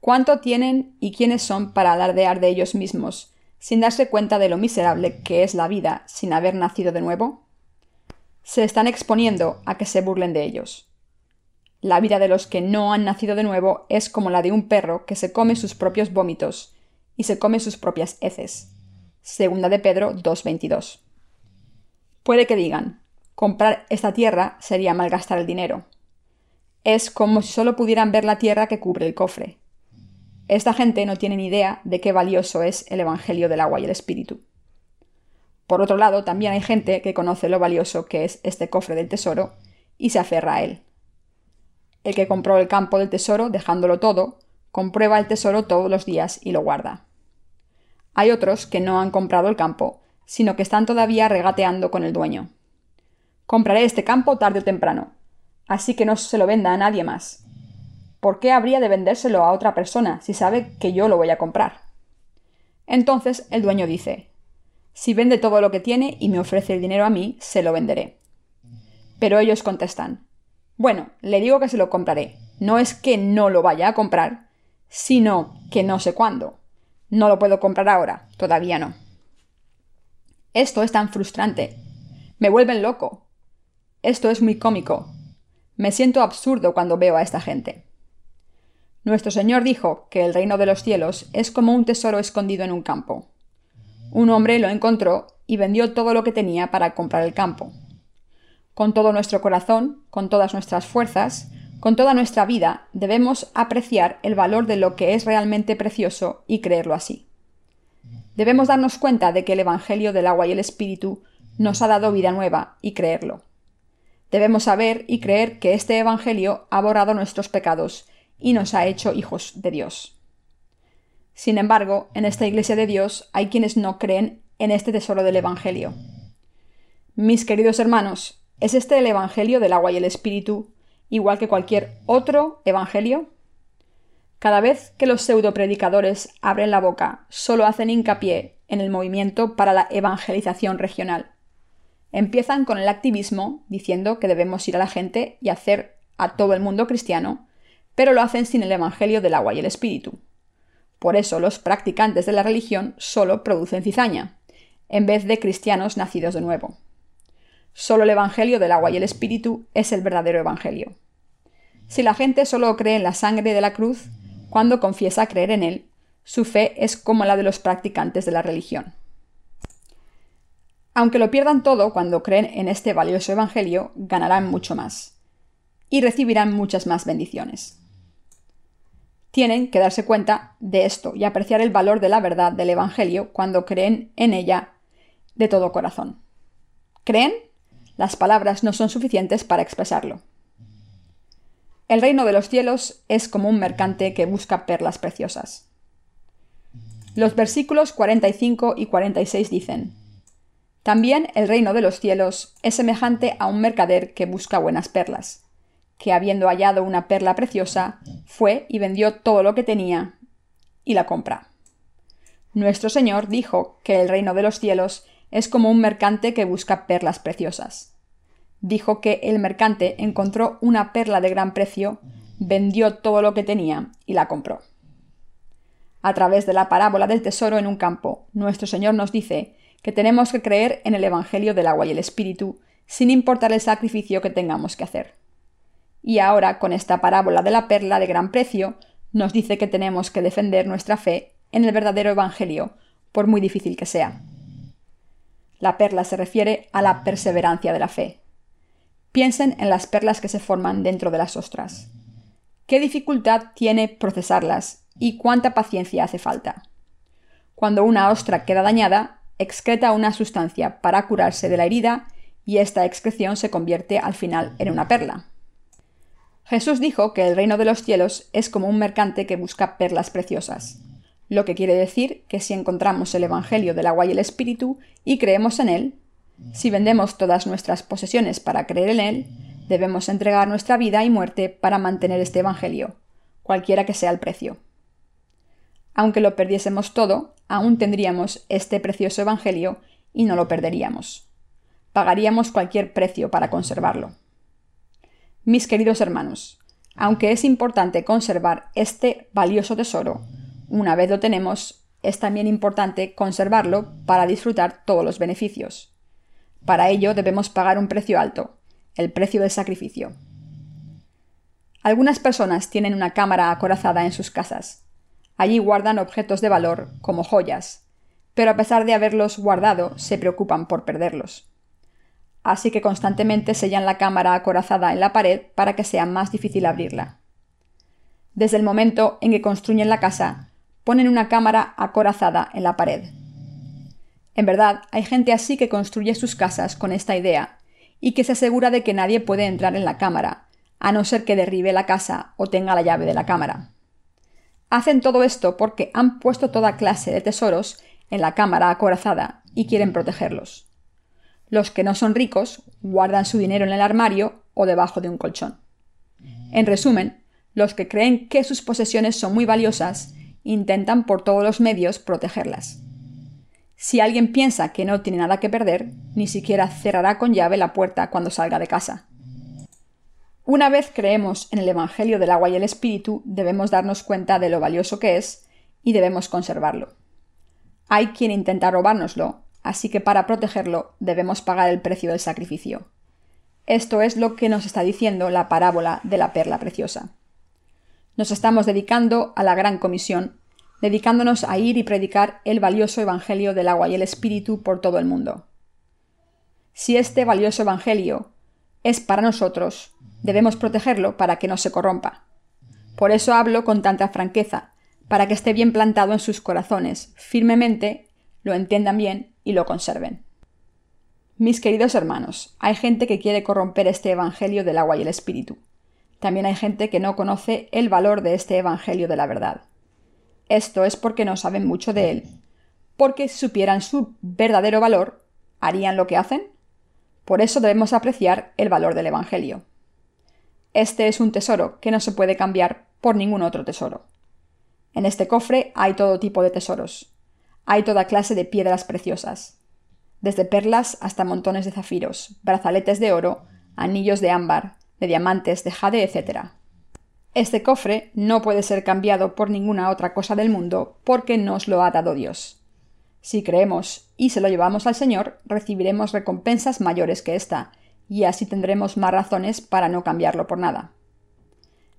[0.00, 4.56] ¿Cuánto tienen y quiénes son para alardear de ellos mismos, sin darse cuenta de lo
[4.56, 7.42] miserable que es la vida sin haber nacido de nuevo?
[8.42, 10.88] Se están exponiendo a que se burlen de ellos.
[11.80, 14.68] La vida de los que no han nacido de nuevo es como la de un
[14.68, 16.74] perro que se come sus propios vómitos
[17.16, 18.72] y se come sus propias heces.
[19.22, 21.00] Segunda de Pedro 2.22.
[22.22, 23.02] Puede que digan,
[23.34, 25.84] comprar esta tierra sería malgastar el dinero.
[26.84, 29.58] Es como si solo pudieran ver la tierra que cubre el cofre.
[30.48, 33.84] Esta gente no tiene ni idea de qué valioso es el Evangelio del agua y
[33.84, 34.40] el Espíritu.
[35.66, 39.08] Por otro lado, también hay gente que conoce lo valioso que es este cofre del
[39.08, 39.52] tesoro
[39.98, 40.80] y se aferra a él.
[42.02, 44.38] El que compró el campo del tesoro dejándolo todo,
[44.72, 47.04] comprueba el tesoro todos los días y lo guarda.
[48.14, 52.14] Hay otros que no han comprado el campo, sino que están todavía regateando con el
[52.14, 52.48] dueño.
[53.44, 55.12] Compraré este campo tarde o temprano,
[55.66, 57.47] así que no se lo venda a nadie más.
[58.20, 61.38] ¿Por qué habría de vendérselo a otra persona si sabe que yo lo voy a
[61.38, 61.82] comprar?
[62.86, 64.30] Entonces el dueño dice,
[64.92, 67.72] si vende todo lo que tiene y me ofrece el dinero a mí, se lo
[67.72, 68.18] venderé.
[69.20, 70.26] Pero ellos contestan,
[70.76, 72.36] bueno, le digo que se lo compraré.
[72.60, 74.48] No es que no lo vaya a comprar,
[74.88, 76.58] sino que no sé cuándo.
[77.10, 78.94] No lo puedo comprar ahora, todavía no.
[80.54, 81.76] Esto es tan frustrante.
[82.38, 83.26] Me vuelven loco.
[84.02, 85.12] Esto es muy cómico.
[85.76, 87.87] Me siento absurdo cuando veo a esta gente.
[89.08, 92.72] Nuestro Señor dijo que el reino de los cielos es como un tesoro escondido en
[92.72, 93.24] un campo.
[94.10, 97.72] Un hombre lo encontró y vendió todo lo que tenía para comprar el campo.
[98.74, 101.48] Con todo nuestro corazón, con todas nuestras fuerzas,
[101.80, 106.60] con toda nuestra vida, debemos apreciar el valor de lo que es realmente precioso y
[106.60, 107.28] creerlo así.
[108.36, 111.22] Debemos darnos cuenta de que el Evangelio del agua y el Espíritu
[111.56, 113.40] nos ha dado vida nueva y creerlo.
[114.30, 118.06] Debemos saber y creer que este Evangelio ha borrado nuestros pecados
[118.38, 120.16] y nos ha hecho hijos de Dios.
[121.34, 125.36] Sin embargo, en esta Iglesia de Dios hay quienes no creen en este tesoro del
[125.36, 125.94] Evangelio.
[127.14, 130.72] Mis queridos hermanos, ¿es este el Evangelio del agua y el Espíritu,
[131.08, 133.30] igual que cualquier otro Evangelio?
[134.38, 139.72] Cada vez que los pseudopredicadores abren la boca, solo hacen hincapié en el movimiento para
[139.72, 141.32] la evangelización regional.
[142.12, 146.54] Empiezan con el activismo, diciendo que debemos ir a la gente y hacer a todo
[146.54, 147.47] el mundo cristiano,
[147.98, 150.20] pero lo hacen sin el Evangelio del agua y el Espíritu.
[151.00, 154.38] Por eso los practicantes de la religión solo producen cizaña,
[154.88, 156.78] en vez de cristianos nacidos de nuevo.
[157.72, 160.94] Solo el Evangelio del agua y el Espíritu es el verdadero Evangelio.
[161.88, 164.10] Si la gente solo cree en la sangre de la cruz,
[164.48, 165.90] cuando confiesa creer en él,
[166.22, 168.94] su fe es como la de los practicantes de la religión.
[170.94, 175.16] Aunque lo pierdan todo cuando creen en este valioso Evangelio, ganarán mucho más
[175.90, 177.78] y recibirán muchas más bendiciones
[179.30, 183.32] tienen que darse cuenta de esto y apreciar el valor de la verdad del Evangelio
[183.32, 184.72] cuando creen en ella
[185.34, 186.20] de todo corazón.
[187.04, 187.32] ¿Creen?
[187.96, 190.20] Las palabras no son suficientes para expresarlo.
[191.88, 195.68] El reino de los cielos es como un mercante que busca perlas preciosas.
[197.14, 199.94] Los versículos 45 y 46 dicen,
[200.82, 205.47] También el reino de los cielos es semejante a un mercader que busca buenas perlas
[205.98, 210.14] que habiendo hallado una perla preciosa, fue y vendió todo lo que tenía
[210.84, 211.48] y la compra.
[212.54, 216.86] Nuestro Señor dijo que el reino de los cielos es como un mercante que busca
[216.86, 217.94] perlas preciosas.
[218.60, 222.00] Dijo que el mercante encontró una perla de gran precio,
[222.38, 224.62] vendió todo lo que tenía y la compró.
[226.00, 229.92] A través de la parábola del tesoro en un campo, nuestro Señor nos dice que
[229.92, 234.20] tenemos que creer en el Evangelio del agua y el Espíritu, sin importar el sacrificio
[234.20, 235.14] que tengamos que hacer.
[236.02, 238.76] Y ahora, con esta parábola de la perla de gran precio,
[239.12, 242.72] nos dice que tenemos que defender nuestra fe en el verdadero Evangelio,
[243.12, 244.20] por muy difícil que sea.
[245.58, 248.20] La perla se refiere a la perseverancia de la fe.
[249.12, 251.90] Piensen en las perlas que se forman dentro de las ostras.
[252.66, 256.62] ¿Qué dificultad tiene procesarlas y cuánta paciencia hace falta?
[257.54, 262.06] Cuando una ostra queda dañada, excreta una sustancia para curarse de la herida
[262.44, 265.26] y esta excreción se convierte al final en una perla.
[266.48, 270.08] Jesús dijo que el reino de los cielos es como un mercante que busca perlas
[270.08, 270.80] preciosas,
[271.28, 275.18] lo que quiere decir que si encontramos el Evangelio del agua y el Espíritu y
[275.18, 275.94] creemos en él,
[276.54, 279.26] si vendemos todas nuestras posesiones para creer en él,
[279.68, 282.96] debemos entregar nuestra vida y muerte para mantener este Evangelio,
[283.42, 284.56] cualquiera que sea el precio.
[285.92, 289.80] Aunque lo perdiésemos todo, aún tendríamos este precioso Evangelio
[290.14, 291.28] y no lo perderíamos.
[291.92, 294.12] Pagaríamos cualquier precio para conservarlo.
[295.48, 296.60] Mis queridos hermanos,
[296.94, 300.20] aunque es importante conservar este valioso tesoro,
[300.68, 305.96] una vez lo tenemos, es también importante conservarlo para disfrutar todos los beneficios.
[306.66, 308.58] Para ello debemos pagar un precio alto,
[308.94, 310.12] el precio del sacrificio.
[311.82, 314.84] Algunas personas tienen una cámara acorazada en sus casas,
[315.38, 317.86] Allí guardan objetos de valor, como joyas,
[318.34, 321.48] pero a pesar de haberlos guardado, se preocupan por perderlos.
[322.42, 326.66] Así que constantemente sellan la cámara acorazada en la pared para que sea más difícil
[326.66, 327.18] abrirla.
[328.34, 330.50] Desde el momento en que construyen la casa,
[330.84, 333.04] ponen una cámara acorazada en la pared.
[334.34, 337.58] En verdad, hay gente así que construye sus casas con esta idea,
[338.00, 340.46] y que se asegura de que nadie puede entrar en la cámara,
[340.78, 343.70] a no ser que derribe la casa o tenga la llave de la cámara.
[344.70, 349.66] Hacen todo esto porque han puesto toda clase de tesoros en la cámara acorazada y
[349.66, 350.67] quieren protegerlos.
[351.48, 355.18] Los que no son ricos guardan su dinero en el armario o debajo de un
[355.18, 355.58] colchón.
[356.52, 357.22] En resumen,
[357.54, 362.80] los que creen que sus posesiones son muy valiosas intentan por todos los medios protegerlas.
[363.76, 367.72] Si alguien piensa que no tiene nada que perder, ni siquiera cerrará con llave la
[367.72, 369.06] puerta cuando salga de casa.
[370.44, 374.48] Una vez creemos en el Evangelio del agua y el Espíritu, debemos darnos cuenta de
[374.48, 375.46] lo valioso que es
[375.82, 376.94] y debemos conservarlo.
[377.88, 382.88] Hay quien intenta robárnoslo, así que para protegerlo debemos pagar el precio del sacrificio.
[383.66, 387.10] Esto es lo que nos está diciendo la parábola de la perla preciosa.
[388.16, 390.40] Nos estamos dedicando a la gran comisión,
[390.80, 394.98] dedicándonos a ir y predicar el valioso Evangelio del agua y el Espíritu por todo
[394.98, 395.46] el mundo.
[396.72, 398.30] Si este valioso Evangelio
[398.82, 402.24] es para nosotros, Debemos protegerlo para que no se corrompa.
[402.96, 404.72] Por eso hablo con tanta franqueza,
[405.06, 408.07] para que esté bien plantado en sus corazones, firmemente,
[408.48, 410.24] lo entiendan bien y lo conserven.
[411.36, 415.58] Mis queridos hermanos, hay gente que quiere corromper este Evangelio del agua y el Espíritu.
[416.18, 419.60] También hay gente que no conoce el valor de este Evangelio de la verdad.
[420.48, 422.24] Esto es porque no saben mucho de él,
[422.96, 425.24] porque si supieran su verdadero valor,
[425.60, 426.42] ¿harían lo que hacen?
[427.24, 429.62] Por eso debemos apreciar el valor del Evangelio.
[430.72, 434.06] Este es un tesoro que no se puede cambiar por ningún otro tesoro.
[434.94, 437.12] En este cofre hay todo tipo de tesoros.
[437.70, 439.58] Hay toda clase de piedras preciosas,
[440.22, 443.42] desde perlas hasta montones de zafiros, brazaletes de oro,
[443.76, 446.46] anillos de ámbar, de diamantes, de jade, etc.
[447.34, 451.82] Este cofre no puede ser cambiado por ninguna otra cosa del mundo porque nos lo
[451.82, 452.64] ha dado Dios.
[453.20, 457.72] Si creemos y se lo llevamos al Señor, recibiremos recompensas mayores que esta,
[458.08, 460.92] y así tendremos más razones para no cambiarlo por nada.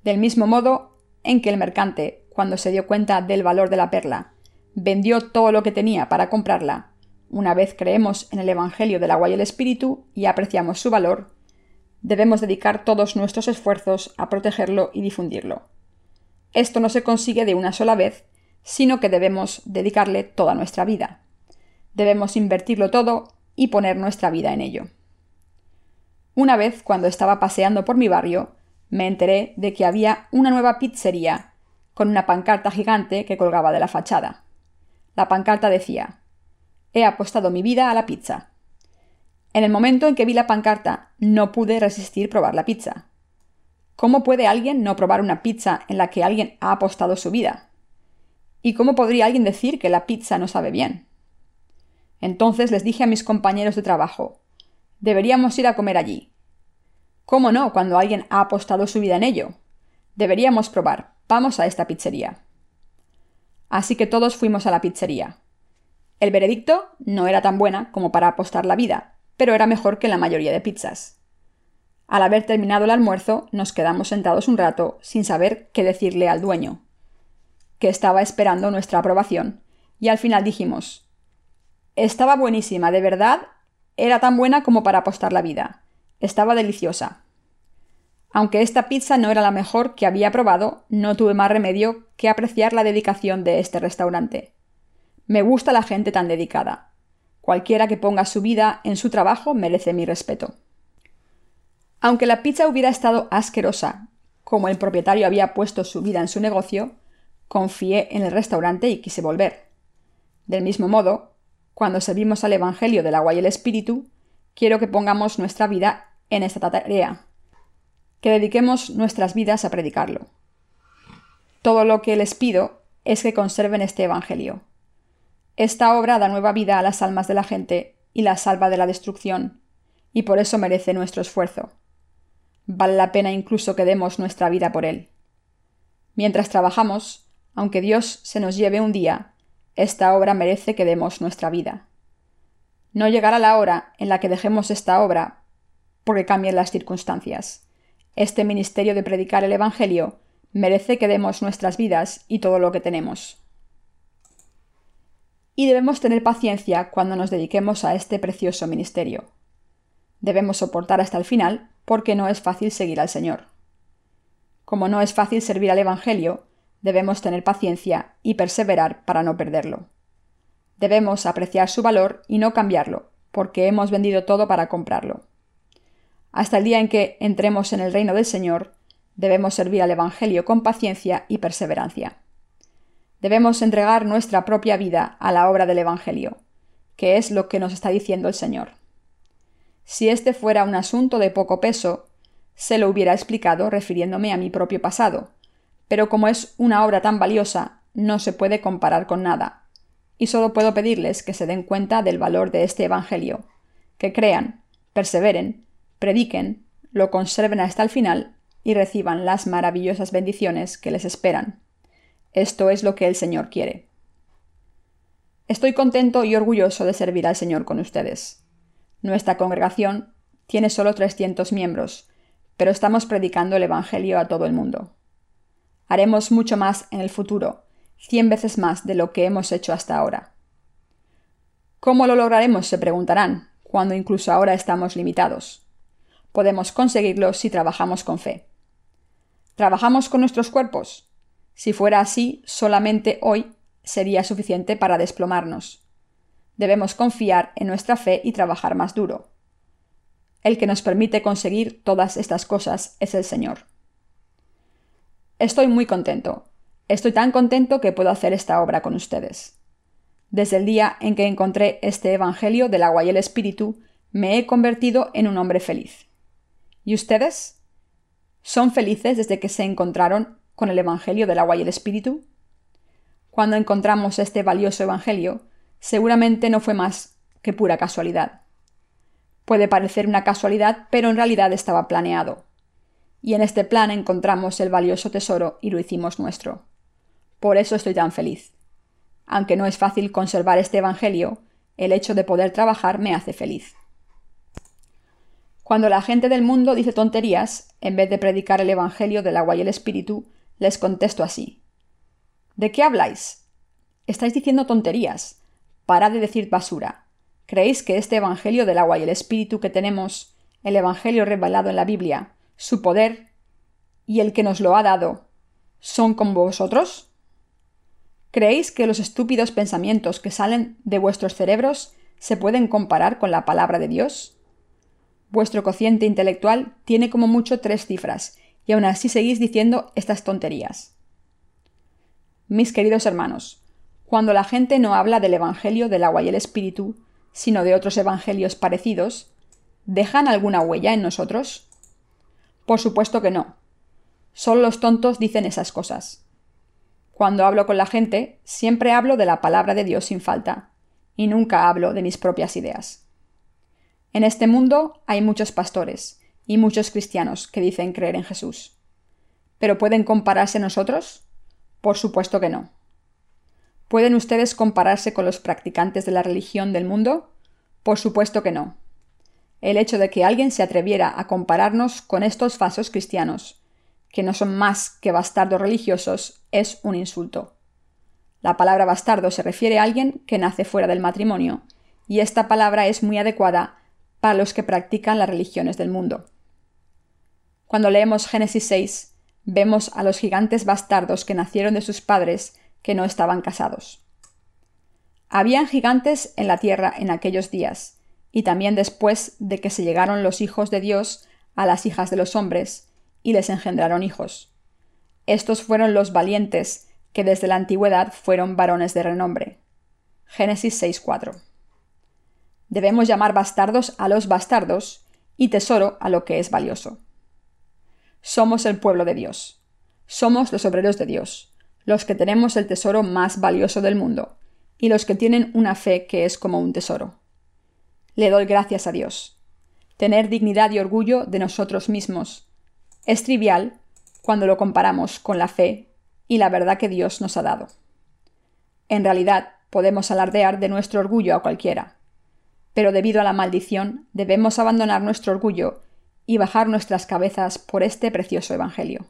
[0.04, 3.92] Del mismo modo en que el mercante, cuando se dio cuenta del valor de la
[3.92, 4.34] perla,
[4.82, 6.90] vendió todo lo que tenía para comprarla,
[7.30, 11.30] una vez creemos en el Evangelio del agua y el Espíritu y apreciamos su valor,
[12.02, 15.68] debemos dedicar todos nuestros esfuerzos a protegerlo y difundirlo.
[16.54, 18.26] Esto no se consigue de una sola vez,
[18.64, 21.22] sino que debemos dedicarle toda nuestra vida.
[21.94, 24.88] Debemos invertirlo todo y poner nuestra vida en ello.
[26.34, 28.56] Una vez, cuando estaba paseando por mi barrio,
[28.90, 31.54] me enteré de que había una nueva pizzería,
[31.94, 34.46] con una pancarta gigante que colgaba de la fachada.
[35.20, 36.22] La pancarta decía
[36.94, 38.52] He apostado mi vida a la pizza.
[39.52, 43.08] En el momento en que vi la pancarta, no pude resistir probar la pizza.
[43.98, 47.68] ¿Cómo puede alguien no probar una pizza en la que alguien ha apostado su vida?
[48.62, 51.06] ¿Y cómo podría alguien decir que la pizza no sabe bien?
[52.22, 54.40] Entonces les dije a mis compañeros de trabajo
[55.02, 56.32] Deberíamos ir a comer allí.
[57.26, 59.50] ¿Cómo no cuando alguien ha apostado su vida en ello?
[60.16, 61.12] Deberíamos probar.
[61.28, 62.40] Vamos a esta pizzería.
[63.70, 65.38] Así que todos fuimos a la pizzería.
[66.20, 70.10] El veredicto no era tan buena como para apostar la vida, pero era mejor que
[70.10, 71.20] la mayoría de pizzas.
[72.08, 76.42] Al haber terminado el almuerzo, nos quedamos sentados un rato sin saber qué decirle al
[76.42, 76.82] dueño,
[77.78, 79.62] que estaba esperando nuestra aprobación,
[80.00, 81.08] y al final dijimos
[81.96, 83.42] Estaba buenísima, de verdad,
[83.96, 85.84] era tan buena como para apostar la vida.
[86.20, 87.24] Estaba deliciosa.
[88.32, 92.30] Aunque esta pizza no era la mejor que había probado, no tuve más remedio que
[92.30, 94.54] apreciar la dedicación de este restaurante.
[95.26, 96.92] Me gusta la gente tan dedicada.
[97.42, 100.56] Cualquiera que ponga su vida en su trabajo merece mi respeto.
[102.02, 104.10] Aunque la pizza hubiera estado asquerosa,
[104.44, 106.94] como el propietario había puesto su vida en su negocio,
[107.48, 109.70] confié en el restaurante y quise volver.
[110.46, 111.36] Del mismo modo,
[111.74, 114.08] cuando servimos al Evangelio del agua y el Espíritu,
[114.54, 117.26] quiero que pongamos nuestra vida en esta tarea,
[118.22, 120.28] que dediquemos nuestras vidas a predicarlo.
[121.62, 124.62] Todo lo que les pido es que conserven este Evangelio.
[125.58, 128.78] Esta obra da nueva vida a las almas de la gente y la salva de
[128.78, 129.62] la destrucción,
[130.14, 131.72] y por eso merece nuestro esfuerzo.
[132.66, 135.10] Vale la pena incluso que demos nuestra vida por él.
[136.16, 139.34] Mientras trabajamos, aunque Dios se nos lleve un día,
[139.76, 141.88] esta obra merece que demos nuestra vida.
[142.94, 145.44] No llegará la hora en la que dejemos esta obra
[146.04, 147.69] porque cambien las circunstancias.
[148.20, 150.20] Este ministerio de predicar el Evangelio
[150.52, 153.38] merece que demos nuestras vidas y todo lo que tenemos.
[155.56, 159.24] Y debemos tener paciencia cuando nos dediquemos a este precioso ministerio.
[160.20, 163.46] Debemos soportar hasta el final porque no es fácil seguir al Señor.
[164.66, 166.44] Como no es fácil servir al Evangelio,
[166.82, 169.86] debemos tener paciencia y perseverar para no perderlo.
[170.76, 175.29] Debemos apreciar su valor y no cambiarlo, porque hemos vendido todo para comprarlo.
[176.32, 178.74] Hasta el día en que entremos en el reino del Señor,
[179.16, 182.18] debemos servir al Evangelio con paciencia y perseverancia.
[183.22, 186.38] Debemos entregar nuestra propia vida a la obra del Evangelio,
[186.96, 188.70] que es lo que nos está diciendo el Señor.
[189.84, 192.08] Si este fuera un asunto de poco peso,
[192.56, 195.30] se lo hubiera explicado refiriéndome a mi propio pasado,
[195.88, 199.64] pero como es una obra tan valiosa, no se puede comparar con nada,
[200.18, 203.46] y solo puedo pedirles que se den cuenta del valor de este Evangelio,
[203.98, 204.62] que crean,
[204.94, 205.66] perseveren,
[206.00, 211.62] prediquen, lo conserven hasta el final y reciban las maravillosas bendiciones que les esperan.
[212.34, 213.88] Esto es lo que el Señor quiere.
[215.48, 218.44] Estoy contento y orgulloso de servir al Señor con ustedes.
[219.02, 220.14] Nuestra congregación
[220.46, 222.10] tiene solo 300 miembros,
[222.58, 224.96] pero estamos predicando el Evangelio a todo el mundo.
[225.88, 227.64] Haremos mucho más en el futuro,
[227.98, 230.34] cien veces más de lo que hemos hecho hasta ahora.
[231.80, 232.68] ¿Cómo lo lograremos?
[232.68, 235.69] se preguntarán, cuando incluso ahora estamos limitados.
[236.32, 238.48] Podemos conseguirlo si trabajamos con fe.
[239.56, 241.10] ¿Trabajamos con nuestros cuerpos?
[241.54, 243.52] Si fuera así, solamente hoy
[243.84, 245.86] sería suficiente para desplomarnos.
[246.58, 249.32] Debemos confiar en nuestra fe y trabajar más duro.
[250.44, 253.66] El que nos permite conseguir todas estas cosas es el Señor.
[255.40, 256.46] Estoy muy contento.
[256.88, 259.60] Estoy tan contento que puedo hacer esta obra con ustedes.
[260.32, 263.80] Desde el día en que encontré este Evangelio del agua y el Espíritu,
[264.12, 266.09] me he convertido en un hombre feliz.
[266.84, 267.62] ¿Y ustedes?
[268.42, 272.26] ¿Son felices desde que se encontraron con el Evangelio del agua y el Espíritu?
[273.30, 275.42] Cuando encontramos este valioso Evangelio,
[275.80, 278.42] seguramente no fue más que pura casualidad.
[279.46, 282.46] Puede parecer una casualidad, pero en realidad estaba planeado.
[283.22, 286.66] Y en este plan encontramos el valioso tesoro y lo hicimos nuestro.
[287.40, 288.54] Por eso estoy tan feliz.
[289.26, 291.42] Aunque no es fácil conservar este Evangelio,
[291.78, 293.76] el hecho de poder trabajar me hace feliz.
[295.70, 299.56] Cuando la gente del mundo dice tonterías, en vez de predicar el Evangelio del agua
[299.56, 301.62] y el Espíritu, les contesto así.
[302.56, 303.46] ¿De qué habláis?
[304.08, 305.44] Estáis diciendo tonterías.
[305.86, 307.06] Parad de decir basura.
[307.46, 311.76] ¿Creéis que este Evangelio del agua y el Espíritu que tenemos, el Evangelio revelado en
[311.76, 313.28] la Biblia, su poder
[314.08, 315.28] y el que nos lo ha dado,
[315.80, 317.12] son con vosotros?
[318.32, 323.46] ¿Creéis que los estúpidos pensamientos que salen de vuestros cerebros se pueden comparar con la
[323.46, 324.39] palabra de Dios?
[325.30, 330.96] Vuestro cociente intelectual tiene como mucho tres cifras, y aún así seguís diciendo estas tonterías.
[332.48, 333.64] Mis queridos hermanos,
[334.06, 336.96] cuando la gente no habla del Evangelio del agua y el Espíritu,
[337.32, 339.32] sino de otros evangelios parecidos,
[339.86, 341.70] ¿dejan alguna huella en nosotros?
[342.66, 343.56] Por supuesto que no.
[344.34, 346.26] Solo los tontos dicen esas cosas.
[347.12, 350.72] Cuando hablo con la gente, siempre hablo de la palabra de Dios sin falta,
[351.16, 353.09] y nunca hablo de mis propias ideas.
[354.12, 358.78] En este mundo hay muchos pastores y muchos cristianos que dicen creer en Jesús.
[359.60, 361.24] ¿Pero pueden compararse nosotros?
[361.82, 362.72] Por supuesto que no.
[363.88, 367.34] ¿Pueden ustedes compararse con los practicantes de la religión del mundo?
[367.84, 368.78] Por supuesto que no.
[369.62, 373.62] El hecho de que alguien se atreviera a compararnos con estos falsos cristianos,
[374.10, 377.56] que no son más que bastardos religiosos, es un insulto.
[378.42, 381.62] La palabra bastardo se refiere a alguien que nace fuera del matrimonio,
[382.08, 383.79] y esta palabra es muy adecuada
[384.20, 386.26] para los que practican las religiones del mundo.
[387.68, 389.14] Cuando leemos Génesis 6,
[389.46, 394.04] vemos a los gigantes bastardos que nacieron de sus padres que no estaban casados.
[395.30, 398.00] Habían gigantes en la tierra en aquellos días,
[398.32, 402.18] y también después de que se llegaron los hijos de Dios a las hijas de
[402.18, 402.90] los hombres,
[403.22, 404.54] y les engendraron hijos.
[405.26, 409.60] Estos fueron los valientes, que desde la antigüedad fueron varones de renombre.
[410.26, 411.42] Génesis 6.4.
[412.70, 415.06] Debemos llamar bastardos a los bastardos
[415.38, 417.00] y tesoro a lo que es valioso.
[418.22, 419.62] Somos el pueblo de Dios.
[420.06, 421.54] Somos los obreros de Dios,
[421.86, 424.38] los que tenemos el tesoro más valioso del mundo,
[424.78, 427.20] y los que tienen una fe que es como un tesoro.
[428.16, 429.40] Le doy gracias a Dios.
[429.98, 432.48] Tener dignidad y orgullo de nosotros mismos
[433.06, 433.80] es trivial
[434.22, 435.90] cuando lo comparamos con la fe
[436.28, 437.68] y la verdad que Dios nos ha dado.
[438.88, 441.99] En realidad, podemos alardear de nuestro orgullo a cualquiera,
[442.74, 445.82] pero debido a la maldición debemos abandonar nuestro orgullo
[446.26, 449.08] y bajar nuestras cabezas por este precioso Evangelio.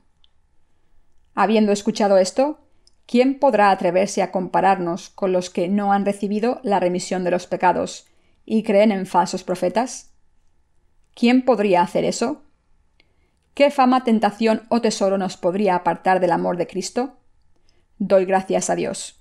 [1.35, 2.59] Habiendo escuchado esto,
[3.05, 7.47] ¿quién podrá atreverse a compararnos con los que no han recibido la remisión de los
[7.47, 8.07] pecados
[8.45, 10.13] y creen en falsos profetas?
[11.13, 12.43] ¿Quién podría hacer eso?
[13.53, 17.17] ¿Qué fama, tentación o tesoro nos podría apartar del amor de Cristo?
[17.97, 19.18] Doy gracias a Dios.